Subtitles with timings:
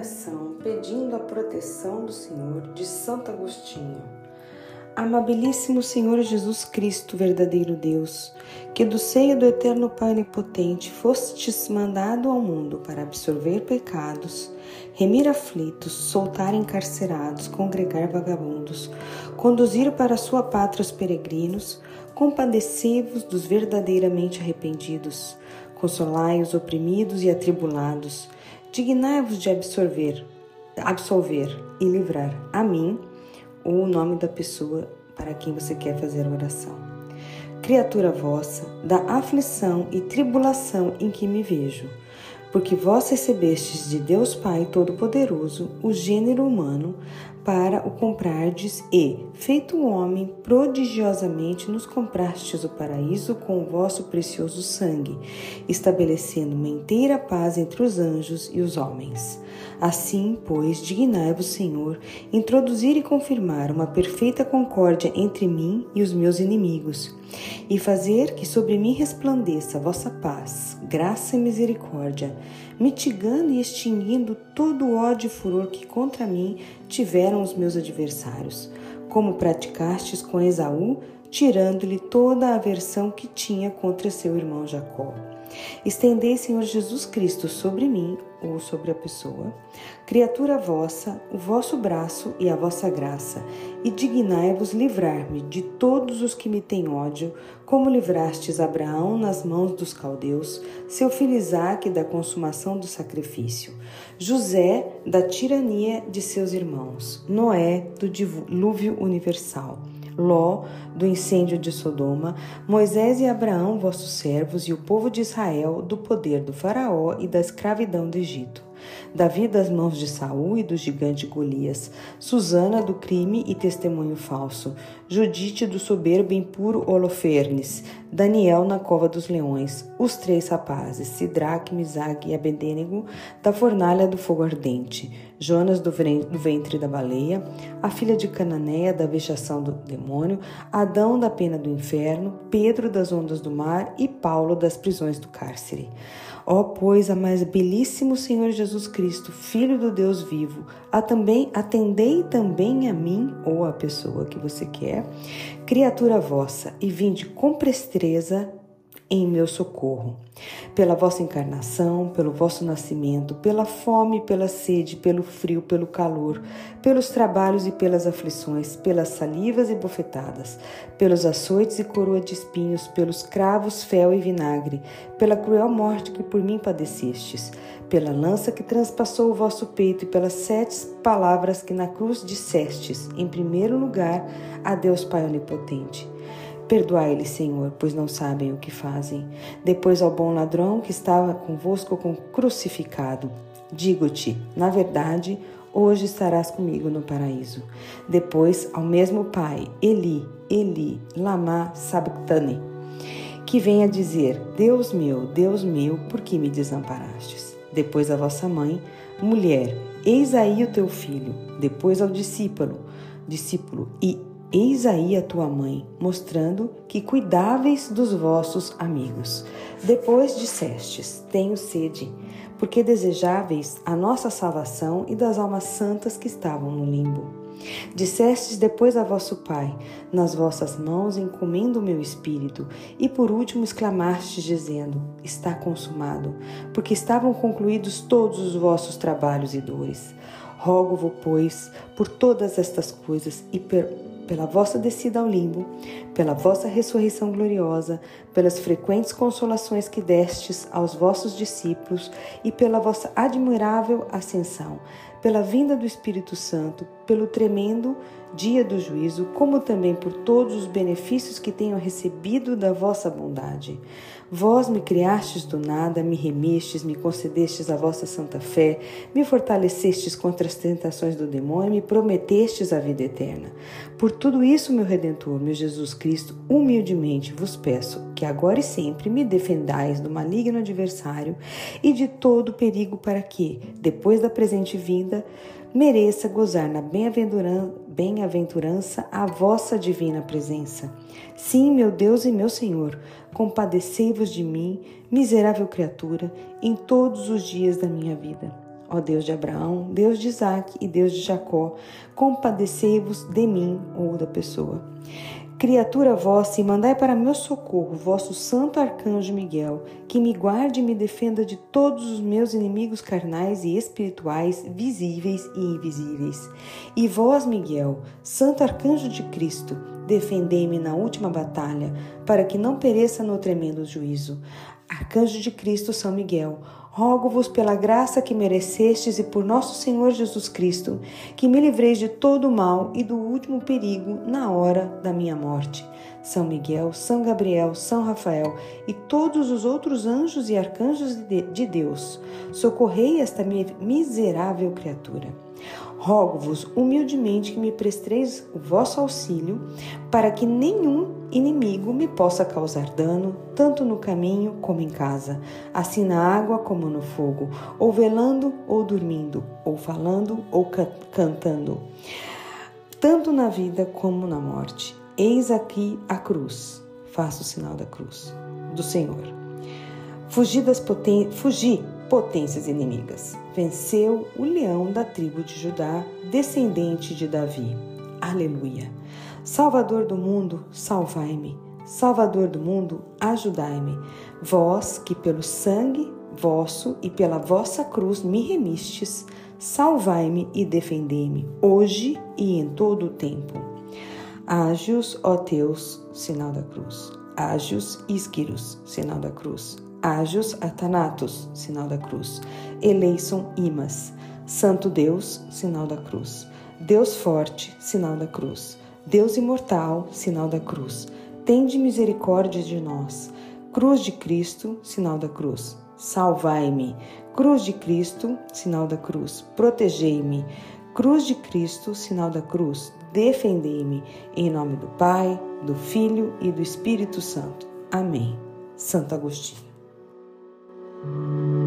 [0.00, 4.02] Oração pedindo a proteção do Senhor de Santo Agostinho.
[4.96, 8.32] Amabilíssimo Senhor Jesus Cristo, verdadeiro Deus,
[8.72, 14.50] que do seio do eterno Pai Onipotente fostes mandado ao mundo para absorver pecados,
[14.94, 18.90] remir aflitos, soltar encarcerados, congregar vagabundos,
[19.36, 21.78] conduzir para sua pátria os peregrinos,
[22.14, 25.36] compadecei-vos dos verdadeiramente arrependidos,
[25.74, 28.30] consolai os oprimidos e atribulados,
[28.72, 30.24] dignai-vos de absorver,
[30.76, 31.48] absolver
[31.80, 32.98] e livrar a mim
[33.64, 36.74] o nome da pessoa para quem você quer fazer a oração.
[37.62, 41.88] Criatura vossa, da aflição e tribulação em que me vejo,
[42.52, 46.94] porque vós recebestes de Deus Pai Todo-Poderoso o gênero humano
[47.44, 54.62] para o comprardes e, feito homem, prodigiosamente nos comprastes o paraíso com o vosso precioso
[54.62, 55.18] sangue,
[55.68, 59.40] estabelecendo uma inteira paz entre os anjos e os homens.
[59.80, 61.98] Assim, pois, dignai-vos, Senhor,
[62.30, 67.16] introduzir e confirmar uma perfeita concórdia entre mim e os meus inimigos,
[67.68, 72.36] e fazer que sobre mim resplandeça vossa paz, graça e misericórdia,
[72.80, 76.56] mitigando e extinguindo todo o ódio e furor que contra mim
[76.88, 78.70] tiveram os meus adversários,
[79.10, 85.14] como praticastes com Esaú, tirando-lhe toda a aversão que tinha contra seu irmão Jacó.
[85.84, 89.54] Estendei, Senhor Jesus Cristo, sobre mim ou sobre a pessoa,
[90.06, 93.44] criatura vossa, o vosso braço e a vossa graça,
[93.84, 97.34] e dignai-vos livrar-me de todos os que me têm ódio,
[97.66, 103.74] como livrastes Abraão nas mãos dos caldeus, seu filho Isaque da consumação do sacrifício,
[104.18, 109.78] José da tirania de seus irmãos, Noé do dilúvio universal.
[110.20, 112.36] Ló, do incêndio de Sodoma,
[112.68, 117.26] Moisés e Abraão, vossos servos, e o povo de Israel, do poder do Faraó e
[117.26, 118.62] da escravidão do Egito.
[119.14, 124.74] Davi das mãos de Saul e do gigante Golias, Susana do crime e testemunho falso,
[125.12, 127.82] Judite do soberbo e impuro Holofernes,
[128.12, 133.06] Daniel na cova dos leões, os três rapazes, Sidraque, Misague e Abedênego,
[133.42, 137.42] da fornalha do fogo ardente, Jonas do ventre da baleia,
[137.82, 140.38] a filha de Cananéia da vexação do demônio,
[140.70, 145.26] Adão da pena do inferno, Pedro das ondas do mar e Paulo das prisões do
[145.26, 145.88] cárcere.
[146.46, 152.24] Ó, pois, a mais belíssimo Senhor Jesus Cristo, Filho do Deus vivo, a também, atendei
[152.24, 154.99] também a mim ou a pessoa que você quer,
[155.66, 158.52] criatura vossa, e vinde com presteza
[159.10, 160.16] em meu socorro.
[160.74, 166.40] Pela vossa encarnação, pelo vosso nascimento, pela fome, pela sede, pelo frio, pelo calor,
[166.80, 170.58] pelos trabalhos e pelas aflições, pelas salivas e bofetadas,
[170.96, 174.80] pelos açoites e coroa de espinhos, pelos cravos, fel e vinagre,
[175.18, 177.50] pela cruel morte que por mim padecestes,
[177.90, 183.10] pela lança que transpassou o vosso peito e pelas sete palavras que na cruz dissestes,
[183.18, 184.26] em primeiro lugar,
[184.64, 186.08] a Deus Pai Onipotente
[186.70, 189.26] Perdoai-lhes, Senhor, pois não sabem o que fazem.
[189.64, 191.98] Depois ao bom ladrão que estava convosco
[192.32, 193.28] crucificado.
[193.72, 195.36] Digo-te, na verdade,
[195.74, 197.64] hoje estarás comigo no paraíso.
[198.08, 202.60] Depois ao mesmo Pai, Eli, Eli, lama sabachthani,
[203.44, 207.49] que venha dizer: Deus meu, Deus meu, por que me desamparastes?
[207.72, 208.82] Depois a vossa mãe,
[209.22, 211.34] mulher, eis aí o teu filho.
[211.60, 212.80] Depois ao discípulo,
[213.28, 214.18] discípulo, e
[214.52, 219.44] Eis aí a tua mãe, mostrando que cuidáveis dos vossos amigos.
[219.84, 222.12] Depois dissestes: Tenho sede,
[222.58, 227.39] porque desejáveis a nossa salvação e das almas santas que estavam no limbo.
[227.94, 229.76] Dissestes depois a vosso Pai:
[230.12, 232.66] Nas vossas mãos encomendo o meu espírito.
[232.98, 236.34] E por último exclamastes, dizendo: Está consumado,
[236.72, 240.14] porque estavam concluídos todos os vossos trabalhos e dores.
[240.58, 245.66] Rogo-vos, pois, por todas estas coisas e per pela vossa descida ao limbo,
[246.14, 248.00] pela vossa ressurreição gloriosa,
[248.32, 252.12] pelas frequentes consolações que destes aos vossos discípulos
[252.44, 254.78] e pela vossa admirável ascensão,
[255.20, 257.96] pela vinda do Espírito Santo, pelo tremendo
[258.32, 263.80] dia do juízo, como também por todos os benefícios que tenho recebido da vossa bondade.
[264.30, 268.78] Vós me criastes do nada, me remistes, me concedestes a vossa santa fé,
[269.12, 273.50] me fortalecestes contra as tentações do demônio me prometestes a vida eterna.
[273.98, 279.10] Por tudo isso, meu Redentor, meu Jesus Cristo, humildemente vos peço que agora e sempre
[279.10, 281.36] me defendais do maligno adversário
[281.82, 285.24] e de todo perigo para que, depois da presente vinda,
[285.72, 290.92] mereça gozar na bem-aventurança a vossa divina presença.
[291.36, 292.98] Sim, meu Deus e meu Senhor,
[293.32, 294.80] compadecei-vos de mim,
[295.10, 298.52] miserável criatura, em todos os dias da minha vida.
[298.88, 301.76] ó Deus de Abraão, Deus de Isaac e Deus de Jacó,
[302.14, 304.82] compadecei-vos de mim ou da pessoa.
[305.60, 310.82] Criatura vossa, e mandai para meu socorro vosso santo arcanjo Miguel, que me guarde e
[310.82, 316.48] me defenda de todos os meus inimigos carnais e espirituais, visíveis e invisíveis.
[316.96, 319.76] E vós, Miguel, santo arcanjo de Cristo,
[320.10, 321.92] defendei-me na última batalha,
[322.26, 324.40] para que não pereça no tremendo juízo.
[324.88, 326.58] Arcanjo de Cristo, São Miguel,
[326.90, 331.00] rogo-vos pela graça que merecestes e por nosso Senhor Jesus Cristo,
[331.36, 335.36] que me livreis de todo o mal e do último perigo na hora da minha
[335.36, 335.86] morte.
[336.24, 338.56] São Miguel, São Gabriel, São Rafael
[338.88, 342.20] e todos os outros anjos e arcanjos de Deus,
[342.52, 343.44] socorrei esta
[343.80, 345.28] miserável criatura.
[346.02, 349.60] Rogo-vos humildemente que me presteis o vosso auxílio,
[350.10, 355.38] para que nenhum inimigo me possa causar dano, tanto no caminho como em casa,
[355.74, 361.82] assim na água como no fogo, ou velando ou dormindo, ou falando ou ca cantando,
[362.98, 364.96] tanto na vida como na morte.
[365.18, 366.82] Eis aqui a cruz.
[367.12, 368.32] Faça o sinal da cruz
[368.74, 369.20] do Senhor.
[370.30, 373.38] Fugi das poten fugi potências inimigas.
[373.54, 377.76] Venceu o leão da tribo de Judá, descendente de Davi.
[378.20, 378.90] Aleluia.
[379.44, 381.56] Salvador do mundo, salvai-me.
[381.86, 383.96] Salvador do mundo, ajudai-me.
[384.42, 389.24] Vós que pelo sangue vosso e pela vossa cruz me remistes,
[389.58, 393.54] salvai-me e defendei-me, hoje e em todo o tempo.
[394.46, 397.12] Ágios, ó Teus, sinal da cruz.
[397.36, 399.76] Ágios, isquiros, sinal da cruz.
[400.02, 402.40] Ágios, atanatos, sinal da cruz.
[402.80, 404.12] Eleison, imas.
[404.46, 406.46] Santo Deus, sinal da cruz.
[406.80, 408.78] Deus forte, sinal da cruz.
[409.06, 411.08] Deus imortal, sinal da cruz,
[411.44, 413.32] tende misericórdia de nós.
[413.72, 415.76] Cruz de Cristo, sinal da cruz.
[415.96, 416.96] Salvai-me.
[417.34, 419.44] Cruz de Cristo, sinal da cruz.
[419.56, 420.44] Protegei-me.
[420.94, 422.92] Cruz de Cristo, sinal da cruz.
[423.12, 424.02] Defendei-me.
[424.36, 427.68] Em nome do Pai, do Filho e do Espírito Santo.
[427.92, 428.38] Amém.
[428.76, 429.69] Santo Agostinho.
[431.02, 431.59] Thank you.